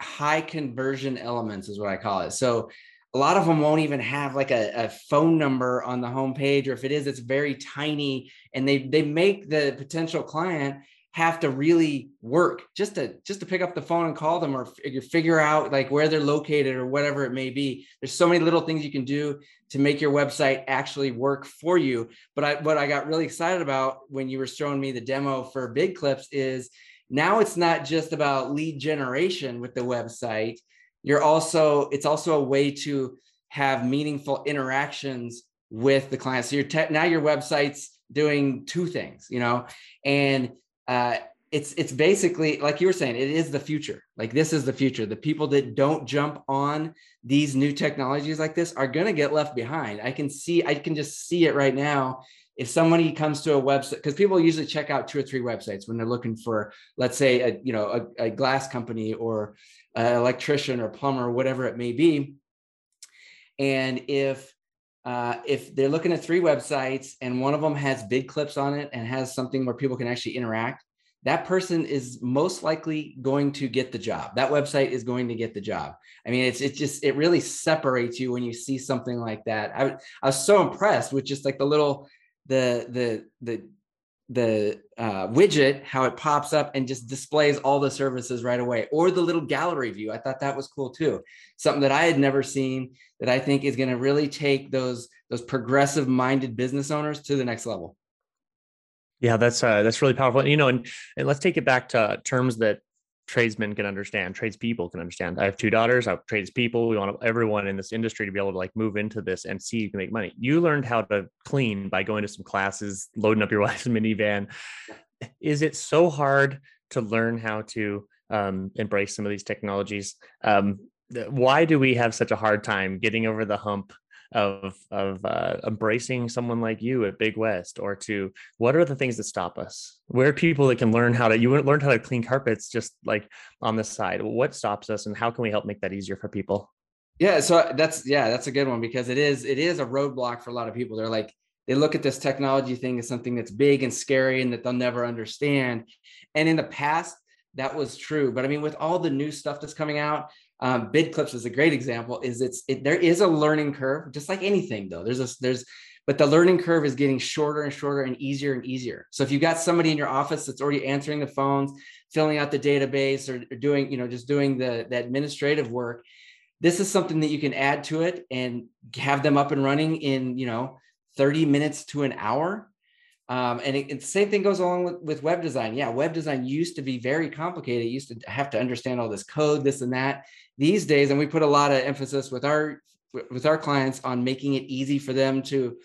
high 0.01 0.41
conversion 0.41 1.17
elements 1.17 1.69
is 1.69 1.79
what 1.79 1.89
i 1.89 1.97
call 1.97 2.21
it. 2.21 2.31
So 2.31 2.69
a 3.13 3.17
lot 3.17 3.37
of 3.37 3.45
them 3.45 3.59
won't 3.59 3.81
even 3.81 3.99
have 3.99 4.35
like 4.35 4.51
a, 4.51 4.85
a, 4.85 4.89
phone 4.89 5.37
number 5.37 5.81
on 5.83 5.99
the 5.99 6.07
homepage 6.07 6.67
or 6.67 6.73
if 6.73 6.83
it 6.83 6.91
is 6.91 7.07
it's 7.07 7.19
very 7.19 7.55
tiny 7.55 8.31
and 8.53 8.67
they 8.67 8.79
they 8.79 9.01
make 9.01 9.49
the 9.49 9.73
potential 9.77 10.21
client 10.21 10.83
have 11.11 11.39
to 11.39 11.49
really 11.49 12.11
work 12.21 12.61
just 12.77 12.95
to 12.95 13.15
just 13.25 13.39
to 13.39 13.45
pick 13.45 13.61
up 13.61 13.73
the 13.73 13.81
phone 13.81 14.05
and 14.05 14.15
call 14.15 14.39
them 14.39 14.55
or 14.55 14.65
figure 14.65 15.01
figure 15.01 15.39
out 15.39 15.71
like 15.71 15.89
where 15.89 16.07
they're 16.07 16.19
located 16.19 16.75
or 16.75 16.85
whatever 16.85 17.25
it 17.25 17.33
may 17.33 17.49
be. 17.49 17.87
There's 17.99 18.13
so 18.13 18.27
many 18.27 18.43
little 18.43 18.61
things 18.61 18.85
you 18.85 18.91
can 18.91 19.05
do 19.05 19.39
to 19.71 19.79
make 19.79 20.01
your 20.01 20.11
website 20.11 20.63
actually 20.67 21.11
work 21.11 21.45
for 21.45 21.77
you. 21.77 22.09
But 22.35 22.43
I, 22.43 22.55
what 22.61 22.77
i 22.77 22.87
got 22.87 23.07
really 23.07 23.25
excited 23.25 23.61
about 23.61 23.99
when 24.09 24.29
you 24.29 24.37
were 24.37 24.47
showing 24.47 24.79
me 24.79 24.91
the 24.91 25.01
demo 25.01 25.43
for 25.43 25.73
BidClips 25.73 26.25
is 26.31 26.69
now 27.09 27.39
it's 27.39 27.57
not 27.57 27.85
just 27.85 28.13
about 28.13 28.53
lead 28.53 28.79
generation 28.79 29.59
with 29.61 29.73
the 29.73 29.81
website. 29.81 30.57
You're 31.01 31.23
also 31.23 31.89
it's 31.89 32.05
also 32.05 32.39
a 32.39 32.43
way 32.43 32.69
to 32.71 33.17
have 33.49 33.83
meaningful 33.83 34.43
interactions 34.45 35.41
with 35.71 36.11
the 36.11 36.17
client. 36.17 36.45
So 36.45 36.55
your 36.55 36.65
te- 36.65 36.91
now 36.91 37.05
your 37.05 37.21
website's 37.21 37.97
doing 38.11 38.67
two 38.67 38.85
things 38.85 39.25
you 39.31 39.39
know? 39.39 39.65
And 40.05 40.51
uh, 40.89 41.17
it's 41.51 41.73
it's 41.73 41.91
basically 41.91 42.59
like 42.59 42.81
you 42.81 42.87
were 42.87 42.93
saying 42.93 43.15
it 43.15 43.29
is 43.29 43.51
the 43.51 43.59
future. 43.59 44.03
Like 44.17 44.33
this 44.33 44.53
is 44.53 44.65
the 44.65 44.73
future. 44.73 45.05
The 45.05 45.15
people 45.15 45.47
that 45.49 45.75
don't 45.75 46.07
jump 46.07 46.43
on 46.47 46.95
these 47.23 47.55
new 47.55 47.71
technologies 47.71 48.39
like 48.39 48.55
this 48.55 48.73
are 48.73 48.87
going 48.87 49.05
to 49.05 49.13
get 49.13 49.33
left 49.33 49.55
behind. 49.55 50.01
I 50.01 50.11
can 50.11 50.29
see 50.29 50.65
i 50.65 50.73
can 50.73 50.95
just 50.95 51.27
see 51.27 51.45
it 51.45 51.55
right 51.55 51.73
now. 51.73 52.23
If 52.57 52.67
somebody 52.67 53.11
comes 53.11 53.41
to 53.43 53.53
a 53.53 53.61
website 53.61 53.97
because 53.97 54.15
people 54.15 54.39
usually 54.39 54.65
check 54.65 54.89
out 54.89 55.07
two 55.07 55.19
or 55.19 55.23
three 55.23 55.41
websites 55.41 55.87
when 55.87 55.95
they're 55.95 56.07
looking 56.07 56.35
for 56.35 56.73
let's 56.97 57.17
say 57.17 57.41
a 57.41 57.59
you 57.63 57.71
know 57.71 58.07
a, 58.19 58.25
a 58.25 58.29
glass 58.29 58.67
company 58.67 59.13
or 59.13 59.55
an 59.95 60.15
electrician 60.15 60.81
or 60.81 60.89
plumber 60.89 61.25
or 61.25 61.31
whatever 61.31 61.65
it 61.65 61.77
may 61.77 61.91
be. 61.91 62.35
And 63.59 64.05
if 64.07 64.53
uh, 65.05 65.37
if 65.45 65.75
they're 65.75 65.89
looking 65.89 66.13
at 66.13 66.23
three 66.23 66.41
websites 66.41 67.13
and 67.21 67.41
one 67.41 67.53
of 67.53 67.61
them 67.61 67.75
has 67.75 68.03
BidClips 68.03 68.61
on 68.61 68.73
it 68.77 68.89
and 68.93 69.07
has 69.07 69.33
something 69.33 69.65
where 69.65 69.75
people 69.75 69.97
can 69.97 70.07
actually 70.07 70.35
interact, 70.35 70.83
that 71.23 71.45
person 71.45 71.85
is 71.85 72.19
most 72.21 72.63
likely 72.63 73.17
going 73.21 73.51
to 73.51 73.67
get 73.67 73.91
the 73.91 73.97
job. 73.97 74.35
That 74.35 74.51
website 74.51 74.89
is 74.91 75.03
going 75.03 75.27
to 75.27 75.35
get 75.35 75.53
the 75.53 75.61
job. 75.61 75.95
I 76.25 76.31
mean, 76.31 76.45
it's 76.45 76.61
it's 76.61 76.77
just 76.77 77.03
it 77.03 77.15
really 77.15 77.41
separates 77.41 78.19
you 78.19 78.31
when 78.31 78.43
you 78.43 78.53
see 78.53 78.77
something 78.77 79.19
like 79.19 79.43
that. 79.45 79.71
I, 79.75 79.97
I 80.23 80.27
was 80.27 80.45
so 80.45 80.61
impressed 80.61 81.11
with 81.11 81.25
just 81.25 81.43
like 81.43 81.57
the 81.57 81.65
little 81.65 82.07
the 82.45 82.85
the 82.89 83.25
the 83.41 83.69
the 84.29 84.79
uh, 84.97 85.27
widget, 85.27 85.83
how 85.83 86.03
it 86.03 86.15
pops 86.15 86.53
up 86.53 86.71
and 86.75 86.87
just 86.87 87.07
displays 87.07 87.57
all 87.59 87.79
the 87.79 87.89
services 87.89 88.43
right 88.43 88.59
away, 88.59 88.87
or 88.91 89.09
the 89.09 89.21
little 89.21 89.41
gallery 89.41 89.91
view. 89.91 90.11
I 90.11 90.19
thought 90.19 90.39
that 90.41 90.55
was 90.55 90.67
cool 90.67 90.91
too. 90.91 91.21
Something 91.57 91.81
that 91.81 91.91
I 91.91 92.03
had 92.03 92.19
never 92.19 92.43
seen 92.43 92.91
that 93.19 93.29
I 93.29 93.39
think 93.39 93.63
is 93.63 93.75
going 93.75 93.89
to 93.89 93.97
really 93.97 94.27
take 94.27 94.71
those 94.71 95.09
those 95.29 95.41
progressive 95.41 96.07
minded 96.07 96.55
business 96.55 96.91
owners 96.91 97.21
to 97.23 97.35
the 97.35 97.45
next 97.45 97.65
level. 97.65 97.95
Yeah, 99.19 99.37
that's 99.37 99.63
uh, 99.63 99.83
that's 99.83 100.01
really 100.01 100.13
powerful. 100.13 100.47
You 100.47 100.57
know, 100.57 100.69
and, 100.69 100.87
and 101.17 101.27
let's 101.27 101.39
take 101.39 101.57
it 101.57 101.65
back 101.65 101.89
to 101.89 102.21
terms 102.23 102.57
that 102.57 102.79
tradesmen 103.29 103.75
can 103.75 103.85
understand, 103.85 104.33
tradespeople 104.33 104.89
can 104.89 104.99
understand. 104.99 105.39
I 105.39 105.45
have 105.45 105.55
two 105.55 105.69
daughters. 105.69 106.07
I 106.07 106.11
have 106.11 106.25
tradespeople. 106.25 106.89
We 106.89 106.97
want 106.97 107.15
everyone 107.23 107.67
in 107.67 107.77
this 107.77 107.93
industry 107.93 108.25
to 108.25 108.31
be 108.31 108.39
able 108.39 108.51
to 108.51 108.57
like 108.57 108.75
move 108.75 108.97
into 108.97 109.21
this 109.21 109.45
and 109.45 109.61
see 109.61 109.77
you 109.77 109.91
can 109.91 109.99
make 109.99 110.11
money. 110.11 110.33
You 110.39 110.61
learned 110.61 110.85
how 110.85 111.03
to 111.03 111.27
clean 111.45 111.89
by 111.89 112.01
going 112.01 112.23
to 112.23 112.27
some 112.27 112.43
classes, 112.43 113.09
loading 113.15 113.43
up 113.43 113.51
your 113.51 113.61
wife's 113.67 113.85
minivan. 113.85 114.47
Is 115.39 115.61
it 115.61 115.75
so 115.75 116.09
hard 116.09 116.59
to 116.91 117.01
learn 117.01 117.37
how 117.37 117.61
to 117.61 118.07
um, 118.31 118.71
embrace 118.75 119.15
some 119.15 119.25
of 119.25 119.29
these 119.29 119.43
technologies? 119.43 120.15
Um, 120.43 120.79
why 121.29 121.65
do 121.65 121.77
we 121.77 121.95
have 121.95 122.15
such 122.15 122.31
a 122.31 122.35
hard 122.35 122.63
time 122.63 122.97
getting 122.97 123.27
over 123.27 123.45
the 123.45 123.57
hump 123.57 123.93
of 124.31 124.75
of 124.91 125.23
uh, 125.25 125.57
embracing 125.65 126.29
someone 126.29 126.61
like 126.61 126.81
you 126.81 127.05
at 127.05 127.19
Big 127.19 127.37
West, 127.37 127.79
or 127.79 127.95
to 127.95 128.31
what 128.57 128.75
are 128.75 128.85
the 128.85 128.95
things 128.95 129.17
that 129.17 129.23
stop 129.23 129.57
us? 129.57 129.99
Where 130.07 130.33
people 130.33 130.67
that 130.67 130.77
can 130.77 130.91
learn 130.91 131.13
how 131.13 131.27
to 131.29 131.37
you 131.37 131.59
learned 131.61 131.83
how 131.83 131.89
to 131.89 131.99
clean 131.99 132.23
carpets 132.23 132.69
just 132.69 132.93
like 133.05 133.29
on 133.61 133.75
the 133.75 133.83
side. 133.83 134.21
What 134.21 134.55
stops 134.55 134.89
us, 134.89 135.05
and 135.05 135.17
how 135.17 135.31
can 135.31 135.41
we 135.41 135.51
help 135.51 135.65
make 135.65 135.81
that 135.81 135.93
easier 135.93 136.15
for 136.15 136.29
people? 136.29 136.71
Yeah, 137.19 137.41
so 137.41 137.73
that's 137.75 138.07
yeah, 138.07 138.29
that's 138.29 138.47
a 138.47 138.51
good 138.51 138.67
one 138.67 138.81
because 138.81 139.09
it 139.09 139.17
is 139.17 139.45
it 139.45 139.59
is 139.59 139.79
a 139.79 139.85
roadblock 139.85 140.41
for 140.41 140.51
a 140.51 140.53
lot 140.53 140.67
of 140.67 140.75
people. 140.75 140.97
They're 140.97 141.09
like 141.09 141.33
they 141.67 141.75
look 141.75 141.93
at 141.93 142.01
this 142.01 142.17
technology 142.17 142.75
thing 142.75 142.97
as 142.97 143.07
something 143.07 143.35
that's 143.35 143.51
big 143.51 143.83
and 143.83 143.93
scary 143.93 144.41
and 144.41 144.53
that 144.53 144.63
they'll 144.63 144.73
never 144.73 145.05
understand. 145.05 145.83
And 146.33 146.49
in 146.49 146.55
the 146.55 146.63
past, 146.63 147.15
that 147.55 147.75
was 147.75 147.95
true. 147.95 148.31
But 148.31 148.45
I 148.45 148.47
mean, 148.47 148.61
with 148.61 148.75
all 148.79 148.99
the 148.99 149.09
new 149.09 149.31
stuff 149.31 149.59
that's 149.61 149.73
coming 149.73 149.99
out, 149.99 150.31
um, 150.59 150.91
BidClips 150.91 151.33
is 151.33 151.45
a 151.45 151.49
great 151.49 151.73
example. 151.73 152.19
Is 152.21 152.41
it's 152.41 152.63
it, 152.67 152.83
there 152.83 152.95
is 152.95 153.21
a 153.21 153.27
learning 153.27 153.73
curve, 153.73 154.11
just 154.11 154.29
like 154.29 154.43
anything 154.43 154.89
though. 154.89 155.03
There's 155.03 155.19
a 155.19 155.27
there's 155.39 155.65
but 156.05 156.17
the 156.17 156.25
learning 156.25 156.59
curve 156.59 156.85
is 156.85 156.95
getting 156.95 157.19
shorter 157.19 157.63
and 157.63 157.71
shorter 157.71 158.01
and 158.01 158.19
easier 158.19 158.53
and 158.53 158.65
easier. 158.65 159.05
So 159.11 159.23
if 159.23 159.31
you've 159.31 159.41
got 159.41 159.59
somebody 159.59 159.91
in 159.91 159.97
your 159.97 160.07
office 160.07 160.45
that's 160.45 160.61
already 160.61 160.85
answering 160.85 161.19
the 161.19 161.27
phones, 161.27 161.71
filling 162.11 162.39
out 162.39 162.49
the 162.49 162.57
database, 162.57 163.29
or, 163.29 163.45
or 163.51 163.57
doing 163.57 163.91
you 163.91 163.97
know 163.97 164.07
just 164.07 164.27
doing 164.27 164.57
the 164.57 164.85
the 164.89 164.97
administrative 164.97 165.71
work, 165.71 166.03
this 166.61 166.79
is 166.79 166.89
something 166.89 167.21
that 167.21 167.29
you 167.29 167.39
can 167.39 167.53
add 167.53 167.83
to 167.85 168.01
it 168.01 168.25
and 168.31 168.65
have 168.97 169.23
them 169.23 169.37
up 169.37 169.51
and 169.51 169.63
running 169.63 169.97
in 169.97 170.37
you 170.37 170.45
know 170.45 170.77
30 171.17 171.45
minutes 171.45 171.85
to 171.85 172.03
an 172.03 172.13
hour 172.17 172.69
Um, 173.29 173.61
and 173.63 173.75
it, 173.75 173.99
the 173.99 174.05
same 174.05 174.29
thing 174.29 174.41
goes 174.41 174.59
along 174.59 174.85
with, 174.85 175.01
with 175.01 175.23
web 175.23 175.41
design. 175.41 175.75
Yeah, 175.75 175.89
web 175.89 176.13
design 176.13 176.45
used 176.45 176.75
to 176.77 176.81
be 176.81 176.97
very 176.97 177.29
complicated. 177.29 177.85
You 177.85 177.91
used 177.91 178.09
to 178.09 178.29
have 178.29 178.49
to 178.49 178.59
understand 178.59 178.99
all 178.99 179.07
this 179.07 179.23
code, 179.23 179.63
this 179.63 179.81
and 179.81 179.93
that. 179.93 180.25
These 180.57 180.87
days, 180.87 181.11
and 181.11 181.19
we 181.19 181.27
put 181.27 181.43
a 181.43 181.47
lot 181.47 181.71
of 181.71 181.77
emphasis 181.77 182.31
with 182.31 182.43
our 182.43 182.81
with 183.31 183.45
our 183.45 183.57
clients 183.57 184.01
on 184.03 184.23
making 184.23 184.55
it 184.55 184.63
easy 184.63 184.99
for 184.99 185.13
them 185.13 185.41
to 185.43 185.77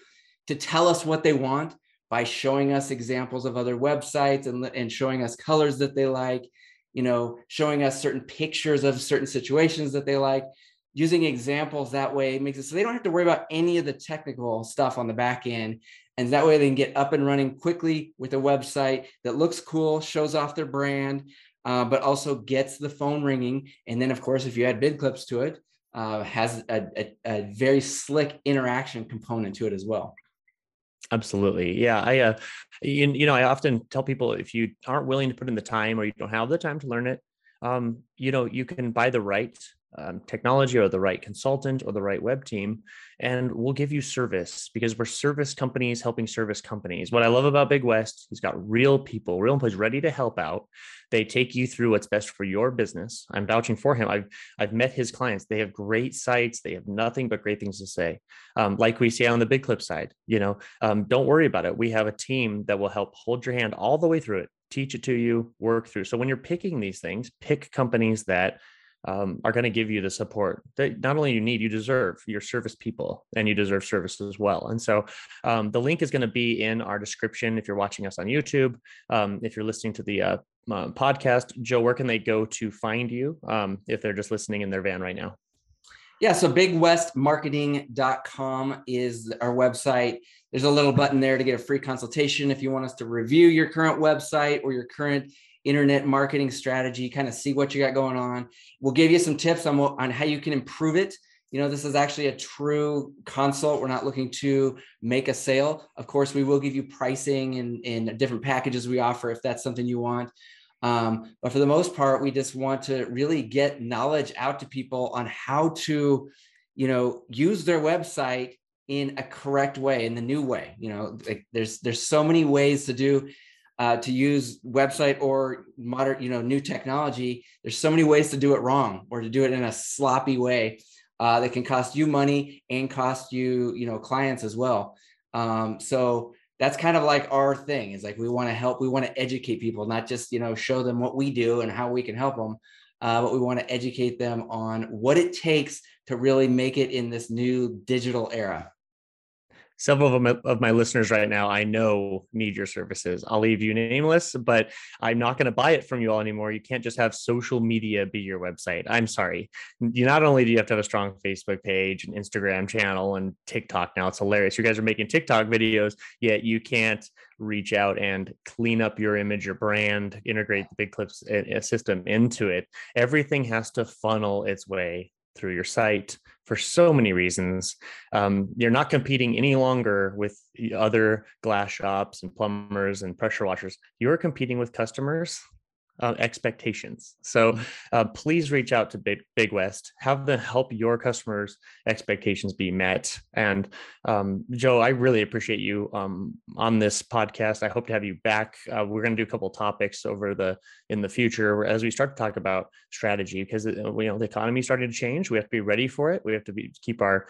to 0.47 0.55
tell 0.55 0.89
us 0.89 1.05
what 1.05 1.23
they 1.23 1.33
want 1.33 1.75
by 2.11 2.25
showing 2.25 2.73
us 2.73 2.91
examples 2.91 3.45
of 3.45 3.57
other 3.57 3.77
websites 3.77 4.47
and, 4.47 4.65
and 4.67 4.91
showing 4.91 5.23
us 5.23 5.37
colors 5.37 5.79
that 5.79 5.95
they 5.95 6.07
like, 6.07 6.45
you 6.93 7.03
know, 7.03 7.39
showing 7.49 7.83
us 7.83 8.01
certain 8.01 8.21
pictures 8.23 8.85
of 8.85 9.01
certain 9.01 9.27
situations 9.27 9.93
that 9.93 10.07
they 10.07 10.17
like 10.17 10.45
using 10.95 11.25
examples 11.25 11.91
that 11.91 12.15
way 12.15 12.39
makes 12.39 12.57
it 12.57 12.63
so 12.63 12.75
they 12.75 12.83
don't 12.83 12.93
have 12.93 13.03
to 13.03 13.11
worry 13.11 13.25
about 13.25 13.47
any 13.51 13.79
of 13.79 13.85
the 13.85 13.93
technical 13.93 14.63
stuff 14.63 14.97
on 14.97 15.09
the 15.09 15.13
back 15.13 15.47
end. 15.47 15.81
And 16.17 16.33
that 16.33 16.47
way 16.47 16.59
they 16.59 16.69
can 16.69 16.77
get 16.77 16.97
up 16.97 17.13
and 17.13 17.27
running 17.27 17.59
quickly 17.59 18.15
with 18.19 18.35
a 18.35 18.39
website 18.39 19.07
that 19.25 19.37
looks 19.37 19.61
cool, 19.61 20.01
shows 20.01 20.35
off 20.35 20.55
their 20.55 20.67
brand, 20.67 21.29
uh, 21.65 21.85
but 21.85 22.03
also 22.03 22.37
gets 22.37 22.79
the 22.79 22.89
phone 22.89 23.23
ringing. 23.25 23.71
And 23.87 24.01
then, 24.01 24.11
of 24.11 24.21
course, 24.21 24.47
if 24.47 24.57
you 24.57 24.65
add 24.67 24.81
bid 24.81 24.99
clips 24.99 25.27
to 25.27 25.43
it, 25.43 25.59
uh, 25.93 26.23
has 26.25 26.65
a, 26.69 26.87
a, 26.97 27.17
a, 27.25 27.43
very 27.53 27.81
slick 27.81 28.41
interaction 28.45 29.05
component 29.05 29.55
to 29.55 29.67
it 29.67 29.73
as 29.73 29.85
well. 29.87 30.17
Absolutely. 31.13 31.81
Yeah. 31.81 32.01
I, 32.01 32.19
uh, 32.19 32.39
you, 32.83 33.13
you 33.13 33.27
know, 33.27 33.35
I 33.35 33.45
often 33.45 33.87
tell 33.91 34.03
people 34.03 34.33
if 34.33 34.55
you 34.55 34.71
aren't 34.87 35.07
willing 35.07 35.29
to 35.29 35.35
put 35.35 35.49
in 35.49 35.55
the 35.55 35.63
time 35.63 36.01
or 36.01 36.05
you 36.05 36.13
don't 36.19 36.31
have 36.31 36.49
the 36.49 36.59
time 36.59 36.81
to 36.81 36.89
learn 36.89 37.07
it, 37.07 37.21
um, 37.63 37.99
you 38.17 38.33
know, 38.33 38.47
you 38.47 38.65
can 38.65 38.91
buy 38.91 39.11
the 39.11 39.21
right 39.21 39.57
um, 39.97 40.21
technology 40.27 40.79
or 40.79 40.89
the 40.89 41.01
right 41.01 41.21
consultant 41.21 41.83
or 41.85 41.93
the 41.93 42.03
right 42.03 42.23
web 42.23 42.45
team 42.45 42.83
and 43.21 43.53
we'll 43.53 43.73
give 43.73 43.93
you 43.93 44.01
service 44.01 44.71
because 44.75 44.99
we're 44.99 45.05
service 45.05 45.55
companies 45.55 46.03
helping 46.03 46.27
service 46.27 46.61
companies. 46.61 47.13
What 47.13 47.23
i 47.23 47.29
love 47.29 47.45
about 47.45 47.69
big 47.69 47.85
west 47.85 48.27
he's 48.31 48.41
got 48.41 48.69
real 48.69 48.99
people 48.99 49.41
real 49.41 49.55
employees 49.55 49.77
ready 49.77 50.01
to 50.01 50.11
help 50.11 50.39
out. 50.39 50.67
They 51.11 51.25
take 51.25 51.55
you 51.55 51.67
through 51.67 51.91
what's 51.91 52.09
best 52.09 52.31
for 52.31 52.45
your 52.45 52.71
business. 52.71 53.27
I'm 53.31 53.47
vouching 53.47 53.77
for 53.77 53.95
him. 53.95 54.09
I've 54.09 54.27
i've 54.59 54.73
met 54.73 54.93
his 54.93 55.13
clients. 55.13 55.45
They 55.45 55.61
have 55.61 55.73
great 55.73 56.15
sites. 56.15 56.61
They 56.61 56.75
have 56.75 56.89
nothing 56.89 57.29
but 57.29 57.43
great 57.43 57.61
things 57.61 57.79
to 57.79 57.87
say. 57.87 58.21
Um, 58.57 58.77
like 58.77 59.01
we 59.01 59.11
see 59.11 59.27
on 59.27 59.39
the 59.39 59.47
BidClip 59.47 59.83
side 59.83 60.13
you 60.27 60.41
know 60.41 60.59
um, 60.81 61.05
don't 61.05 61.27
worry 61.27 61.47
about 61.47 61.67
it. 61.67 61.77
We 61.77 61.91
have 61.91 62.07
a 62.07 62.13
team 62.13 62.65
that 62.67 62.79
will 62.79 62.89
help 62.89 63.15
hold 63.15 63.47
your 63.47 63.55
hand 63.55 63.75
all 63.75 63.99
the 63.99 64.09
way 64.09 64.21
through 64.21 64.41
it 64.41 64.49
teach 64.71 64.97
it 64.97 65.05
to 65.05 65.13
you 65.13 65.55
work 65.61 65.87
through. 65.87 66.03
So 66.03 66.17
when 66.17 66.27
you're 66.27 66.37
picking 66.37 66.81
these 66.81 66.99
things 66.99 67.31
pick 67.41 67.71
companies 67.71 68.25
that 68.25 68.61
um, 69.05 69.41
are 69.45 69.53
going 69.53 69.65
to 69.65 69.71
give 69.71 69.91
you 69.91 70.01
the 70.01 70.11
support 70.11 70.63
that 70.77 71.01
not 71.01 71.17
only 71.17 71.33
you 71.33 71.41
need, 71.41 71.61
you 71.61 71.69
deserve. 71.69 72.23
Your 72.27 72.41
service 72.41 72.75
people, 72.75 73.25
and 73.37 73.49
you 73.49 73.55
deserve 73.55 73.85
service 73.85 74.21
as 74.21 74.39
well. 74.39 74.69
And 74.69 74.81
so, 74.81 75.07
um, 75.45 75.71
the 75.71 75.81
link 75.81 76.03
is 76.03 76.11
going 76.11 76.23
to 76.23 76.29
be 76.29 76.63
in 76.63 76.81
our 76.81 76.99
description 76.99 77.59
if 77.59 77.69
you're 77.69 77.77
watching 77.77 78.07
us 78.07 78.19
on 78.19 78.27
YouTube. 78.27 78.77
Um, 79.11 79.41
if 79.43 79.57
you're 79.57 79.65
listening 79.65 79.93
to 79.95 80.03
the 80.03 80.23
uh, 80.23 80.37
uh, 80.71 80.89
podcast, 80.89 81.61
Joe, 81.63 81.81
where 81.81 81.95
can 81.95 82.07
they 82.07 82.19
go 82.19 82.45
to 82.47 82.71
find 82.71 83.11
you 83.11 83.39
um, 83.47 83.79
if 83.89 84.01
they're 84.01 84.13
just 84.13 84.31
listening 84.31 84.63
in 84.63 84.71
their 84.71 84.83
van 84.83 85.01
right 85.01 85.17
now? 85.17 85.37
Yeah, 86.21 86.33
so 86.33 86.51
bigwestmarketing.com 86.51 88.83
is 88.87 89.33
our 89.41 89.55
website. 89.55 90.19
There's 90.53 90.65
a 90.65 90.71
little 90.71 90.93
button 90.93 91.21
there 91.21 91.37
to 91.37 91.45
get 91.45 91.57
a 91.57 91.63
free 91.63 91.81
consultation 91.81 92.53
if 92.53 92.63
you 92.63 92.71
want 92.71 92.85
us 92.85 92.95
to 92.95 93.05
review 93.05 93.49
your 93.49 93.69
current 93.69 94.01
website 94.01 94.61
or 94.63 94.73
your 94.73 94.87
current 94.87 95.33
internet 95.65 96.07
marketing 96.07 96.51
strategy, 96.51 97.09
kind 97.09 97.29
of 97.29 97.35
see 97.35 97.53
what 97.53 97.75
you 97.75 97.83
got 97.83 97.95
going 97.95 98.17
on. 98.17 98.49
We'll 98.81 98.93
give 98.93 99.11
you 99.11 99.19
some 99.19 99.37
tips 99.37 99.67
on 99.67 99.79
on 99.81 100.11
how 100.11 100.25
you 100.25 100.41
can 100.41 100.53
improve 100.53 100.97
it. 100.97 101.15
You 101.51 101.61
know, 101.61 101.69
this 101.69 101.85
is 101.85 101.95
actually 101.95 102.27
a 102.27 102.37
true 102.37 103.15
consult. 103.25 103.81
We're 103.81 103.89
not 103.89 104.05
looking 104.05 104.31
to 104.41 104.77
make 105.01 105.29
a 105.29 105.35
sale. 105.35 105.89
Of 105.97 106.07
course, 106.07 106.35
we 106.35 106.43
will 106.43 106.59
give 106.59 106.75
you 106.75 106.83
pricing 106.83 107.59
and, 107.61 107.85
and 107.87 108.19
different 108.19 108.43
packages 108.43 108.89
we 108.89 108.99
offer 108.99 109.31
if 109.31 109.41
that's 109.41 109.63
something 109.63 109.87
you 109.87 110.01
want. 110.01 110.31
Um, 110.83 111.37
but 111.41 111.53
for 111.53 111.61
the 111.61 111.67
most 111.67 111.95
part, 111.95 112.23
we 112.23 112.31
just 112.31 112.55
want 112.55 112.83
to 112.83 113.07
really 113.07 113.43
get 113.43 113.81
knowledge 113.81 114.33
out 114.37 114.61
to 114.61 114.67
people 114.67 115.13
on 115.15 115.27
how 115.27 115.71
to, 115.85 116.29
you 116.75 116.89
know, 116.89 117.23
use 117.31 117.65
their 117.65 117.81
website 117.81 118.55
in 118.89 119.15
a 119.17 119.23
correct 119.23 119.79
way, 119.79 120.05
in 120.05 120.15
the 120.15 120.21
new 120.21 120.43
way. 120.43 120.75
You 120.79 120.91
know, 120.91 121.19
like 121.27 121.47
there's 121.53 121.79
there's 121.79 122.03
so 122.03 122.23
many 122.23 122.45
ways 122.45 122.87
to 122.87 122.93
do 122.93 123.31
uh, 123.79 123.97
to 123.99 124.13
use 124.13 124.61
website 124.61 125.21
or 125.21 125.67
modern, 125.77 126.23
you 126.23 126.31
know, 126.31 126.43
new 126.43 126.61
technology. 126.61 127.45
There's 127.63 127.79
so 127.79 127.91
many 127.91 128.05
ways 128.05 128.31
to 128.31 128.37
do 128.37 128.55
it 128.55 128.61
wrong 128.61 129.07
or 129.11 129.21
to 129.21 129.29
do 129.29 129.45
it 129.45 129.53
in 129.53 129.65
a 129.65 129.73
sloppy 129.73 130.39
way 130.39 130.81
uh, 131.19 131.41
that 131.41 131.53
can 131.53 131.65
cost 131.65 131.97
you 131.97 132.07
money 132.07 132.63
and 132.71 132.91
cost 132.91 133.33
you, 133.33 133.75
you 133.75 133.87
know, 133.87 133.99
clients 133.99 134.45
as 134.45 134.57
well. 134.57 134.97
Um, 135.33 135.81
so 135.81 136.35
that's 136.61 136.77
kind 136.77 136.97
of 136.97 137.03
like 137.03 137.29
our 137.33 137.57
thing 137.57 137.93
is 137.93 138.05
like 138.05 138.17
we 138.17 138.29
want 138.29 138.49
to 138.49 138.55
help, 138.55 138.81
we 138.81 138.89
want 138.89 139.05
to 139.07 139.19
educate 139.19 139.61
people, 139.61 139.87
not 139.87 140.07
just 140.07 140.31
you 140.31 140.39
know 140.39 140.55
show 140.55 140.83
them 140.83 141.01
what 141.01 141.17
we 141.17 141.31
do 141.31 141.63
and 141.63 141.71
how 141.71 141.89
we 141.89 142.03
can 142.03 142.15
help 142.15 142.37
them, 142.37 142.57
uh, 143.01 143.21
but 143.23 143.33
we 143.33 143.41
want 143.41 143.59
to 143.59 143.71
educate 143.71 144.19
them 144.19 144.47
on 144.51 144.85
what 144.85 145.19
it 145.19 145.33
takes 145.33 145.81
to 146.07 146.17
really 146.17 146.47
make 146.47 146.79
it 146.79 146.91
in 146.91 147.11
this 147.11 147.31
new 147.31 147.81
digital 147.87 148.31
era 148.33 148.71
several 149.77 150.15
of 150.15 150.23
my, 150.23 150.37
of 150.45 150.61
my 150.61 150.71
listeners 150.71 151.11
right 151.11 151.29
now 151.29 151.49
I 151.49 151.65
know 151.65 152.27
need 152.33 152.57
your 152.57 152.67
services. 152.67 153.25
I'll 153.27 153.41
leave 153.41 153.63
you 153.63 153.75
nameless, 153.75 154.35
but 154.35 154.71
I'm 155.01 155.19
not 155.19 155.37
going 155.37 155.47
to 155.47 155.53
buy 155.53 155.73
it 155.73 155.85
from 155.85 156.01
you 156.01 156.13
all 156.13 156.21
anymore. 156.21 156.53
You 156.53 156.61
can't 156.61 156.83
just 156.83 156.99
have 156.99 157.15
social 157.15 157.61
media 157.61 158.07
be 158.07 158.21
your 158.21 158.41
website. 158.41 158.85
I'm 158.89 159.07
sorry. 159.07 159.51
You 159.81 160.07
not 160.07 160.23
only 160.23 160.45
do 160.45 160.51
you 160.51 160.57
have 160.59 160.67
to 160.67 160.75
have 160.75 160.81
a 160.81 160.85
strong 160.85 161.15
Facebook 161.25 161.63
page 161.63 162.05
and 162.05 162.15
Instagram 162.15 162.69
channel 162.69 163.17
and 163.17 163.35
TikTok 163.47 163.93
now, 163.97 164.09
it's 164.09 164.19
hilarious. 164.19 164.59
You 164.59 164.65
guys 164.65 164.79
are 164.79 164.83
making 164.83 165.09
TikTok 165.09 165.47
videos, 165.47 165.95
yet 166.21 166.45
you 166.45 166.61
can't 166.61 167.05
reach 167.39 167.73
out 167.73 167.99
and 167.99 168.33
clean 168.45 168.81
up 168.81 168.99
your 168.99 169.17
image, 169.17 169.47
your 169.47 169.55
brand, 169.55 170.21
integrate 170.25 170.67
the 170.77 170.87
BidClips 170.87 171.25
eh, 171.29 171.43
eh, 171.49 171.61
system 171.61 172.05
into 172.07 172.49
it. 172.49 172.69
Everything 172.95 173.45
has 173.45 173.71
to 173.73 173.85
funnel 173.85 174.45
its 174.45 174.69
way 174.69 175.11
through 175.37 175.55
your 175.55 175.65
site 175.65 176.19
for 176.45 176.57
so 176.57 176.93
many 176.93 177.13
reasons. 177.13 177.77
Um, 178.13 178.49
you're 178.57 178.71
not 178.71 178.91
competing 178.91 179.37
any 179.37 179.57
longer 179.57 180.15
with 180.17 180.39
other 180.77 181.27
glass 181.43 181.73
shops 181.73 182.23
and 182.23 182.35
plumbers 182.35 183.03
and 183.03 183.17
pressure 183.17 183.47
washers. 183.47 183.79
You're 183.99 184.17
competing 184.17 184.59
with 184.59 184.73
customers 184.73 185.41
uh, 186.01 186.15
expectations. 186.19 187.17
So 187.23 187.59
uh, 187.93 188.05
please 188.07 188.51
reach 188.51 188.73
out 188.73 188.91
to 188.91 188.99
Big, 188.99 189.23
Big 189.37 189.53
West, 189.53 189.93
have 189.99 190.27
them 190.27 190.39
help 190.39 190.73
your 190.73 190.99
customers' 190.99 191.59
expectations 191.87 192.53
be 192.53 192.71
met. 192.71 193.19
And 193.33 193.69
um, 194.05 194.45
Joe, 194.51 194.81
I 194.81 194.89
really 194.89 195.23
appreciate 195.23 195.61
you 195.61 195.91
um, 195.93 196.35
on 196.57 196.79
this 196.79 197.03
podcast. 197.03 197.63
I 197.63 197.69
hope 197.69 197.87
to 197.87 197.93
have 197.93 198.05
you 198.05 198.17
back. 198.25 198.57
Uh, 198.71 198.85
we're 198.87 199.03
going 199.03 199.17
to 199.17 199.25
do 199.25 199.29
a 199.29 199.31
couple 199.31 199.51
topics 199.51 200.05
over 200.05 200.35
the 200.35 200.59
in 200.89 201.01
the 201.01 201.09
future 201.09 201.65
as 201.65 201.83
we 201.83 201.91
start 201.91 202.17
to 202.17 202.23
talk 202.23 202.37
about 202.37 202.67
strategy 202.91 203.43
because 203.43 203.67
uh, 203.67 203.71
you 203.71 204.09
know 204.09 204.19
the 204.19 204.25
economy 204.25 204.63
starting 204.63 204.91
to 204.91 204.95
change. 204.95 205.31
We 205.31 205.39
have 205.39 205.45
to 205.45 205.51
be 205.51 205.61
ready 205.61 205.89
for 205.89 206.13
it. 206.13 206.23
We 206.25 206.33
have 206.33 206.45
to 206.45 206.53
be, 206.53 206.73
keep 206.83 207.03
our 207.03 207.27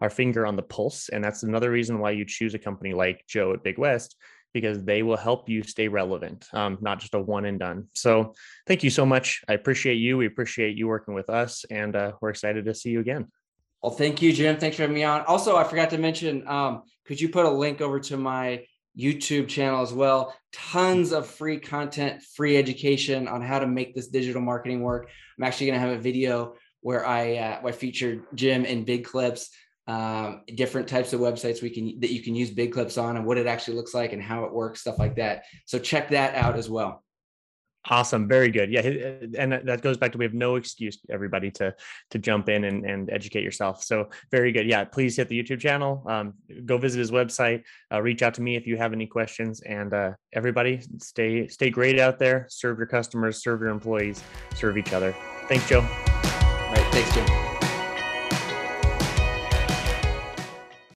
our 0.00 0.10
finger 0.10 0.46
on 0.46 0.56
the 0.56 0.62
pulse, 0.62 1.08
and 1.08 1.22
that's 1.22 1.42
another 1.42 1.70
reason 1.70 1.98
why 1.98 2.12
you 2.12 2.24
choose 2.24 2.54
a 2.54 2.58
company 2.58 2.92
like 2.92 3.24
Joe 3.26 3.52
at 3.52 3.64
Big 3.64 3.78
West 3.78 4.16
because 4.54 4.84
they 4.84 5.02
will 5.02 5.16
help 5.16 5.48
you 5.48 5.62
stay 5.64 5.88
relevant, 5.88 6.46
um, 6.54 6.78
not 6.80 7.00
just 7.00 7.14
a 7.14 7.20
one 7.20 7.44
and 7.44 7.58
done. 7.58 7.88
So 7.92 8.34
thank 8.66 8.82
you 8.82 8.88
so 8.88 9.04
much. 9.04 9.42
I 9.48 9.52
appreciate 9.52 9.96
you. 9.96 10.16
We 10.16 10.26
appreciate 10.26 10.78
you 10.78 10.86
working 10.86 11.12
with 11.12 11.28
us, 11.28 11.66
and 11.70 11.94
uh, 11.94 12.12
we're 12.22 12.30
excited 12.30 12.64
to 12.64 12.74
see 12.74 12.90
you 12.90 13.00
again. 13.00 13.26
Well, 13.82 13.92
thank 13.92 14.22
you, 14.22 14.32
Jim. 14.32 14.56
Thanks 14.56 14.76
for 14.76 14.82
having 14.84 14.94
me 14.94 15.04
on. 15.04 15.22
Also, 15.22 15.56
I 15.56 15.64
forgot 15.64 15.90
to 15.90 15.98
mention, 15.98 16.48
um, 16.48 16.84
could 17.04 17.20
you 17.20 17.28
put 17.28 17.44
a 17.44 17.50
link 17.50 17.82
over 17.82 18.00
to 18.00 18.16
my 18.16 18.64
YouTube 18.96 19.48
channel 19.48 19.82
as 19.82 19.92
well? 19.92 20.34
Tons 20.52 21.12
of 21.12 21.26
free 21.26 21.58
content, 21.58 22.22
free 22.22 22.56
education 22.56 23.28
on 23.28 23.42
how 23.42 23.58
to 23.58 23.66
make 23.66 23.94
this 23.94 24.06
digital 24.06 24.40
marketing 24.40 24.80
work. 24.80 25.10
I'm 25.36 25.44
actually 25.44 25.66
going 25.66 25.80
to 25.80 25.86
have 25.86 25.98
a 25.98 26.00
video 26.00 26.54
where 26.80 27.04
I, 27.06 27.36
uh, 27.36 27.60
I 27.66 27.72
featured 27.72 28.22
Jim 28.34 28.64
in 28.64 28.86
BidClips 28.86 29.48
um, 29.86 30.42
different 30.54 30.88
types 30.88 31.12
of 31.12 31.20
websites 31.20 31.62
we 31.62 31.70
can 31.70 32.00
that 32.00 32.10
you 32.10 32.22
can 32.22 32.34
use 32.34 32.50
BidClips 32.50 33.00
on 33.02 33.16
and 33.16 33.26
what 33.26 33.36
it 33.36 33.46
actually 33.46 33.76
looks 33.76 33.94
like 33.94 34.12
and 34.12 34.22
how 34.22 34.44
it 34.44 34.52
works 34.52 34.80
stuff 34.80 34.98
like 34.98 35.16
that. 35.16 35.44
So 35.66 35.78
check 35.78 36.08
that 36.10 36.34
out 36.34 36.56
as 36.56 36.70
well. 36.70 37.02
Awesome. 37.90 38.26
Very 38.26 38.50
good. 38.50 38.70
Yeah 38.70 38.80
and 38.80 39.52
that 39.52 39.82
goes 39.82 39.98
back 39.98 40.12
to 40.12 40.18
we 40.18 40.24
have 40.24 40.32
no 40.32 40.56
excuse 40.56 40.98
everybody 41.10 41.50
to 41.50 41.74
to 42.12 42.18
jump 42.18 42.48
in 42.48 42.64
and, 42.64 42.86
and 42.86 43.10
educate 43.10 43.42
yourself. 43.42 43.84
So 43.84 44.08
very 44.30 44.52
good. 44.52 44.66
Yeah 44.66 44.84
please 44.84 45.18
hit 45.18 45.28
the 45.28 45.42
youtube 45.42 45.60
channel. 45.60 46.02
Um, 46.06 46.32
go 46.64 46.78
visit 46.78 46.98
his 46.98 47.10
website. 47.10 47.62
Uh, 47.92 48.00
reach 48.00 48.22
out 48.22 48.32
to 48.34 48.42
me 48.42 48.56
if 48.56 48.66
you 48.66 48.78
have 48.78 48.94
any 48.94 49.06
questions. 49.06 49.60
And 49.60 49.92
uh, 49.92 50.12
everybody 50.32 50.80
stay 50.98 51.46
stay 51.48 51.68
great 51.68 52.00
out 52.00 52.18
there. 52.18 52.46
Serve 52.48 52.78
your 52.78 52.86
customers 52.86 53.42
serve 53.42 53.60
your 53.60 53.68
employees 53.68 54.22
serve 54.54 54.78
each 54.78 54.94
other. 54.94 55.14
Thanks 55.46 55.68
joe. 55.68 55.80
All 55.80 56.72
right. 56.72 56.86
Thanks 56.90 57.12
jim 57.12 57.53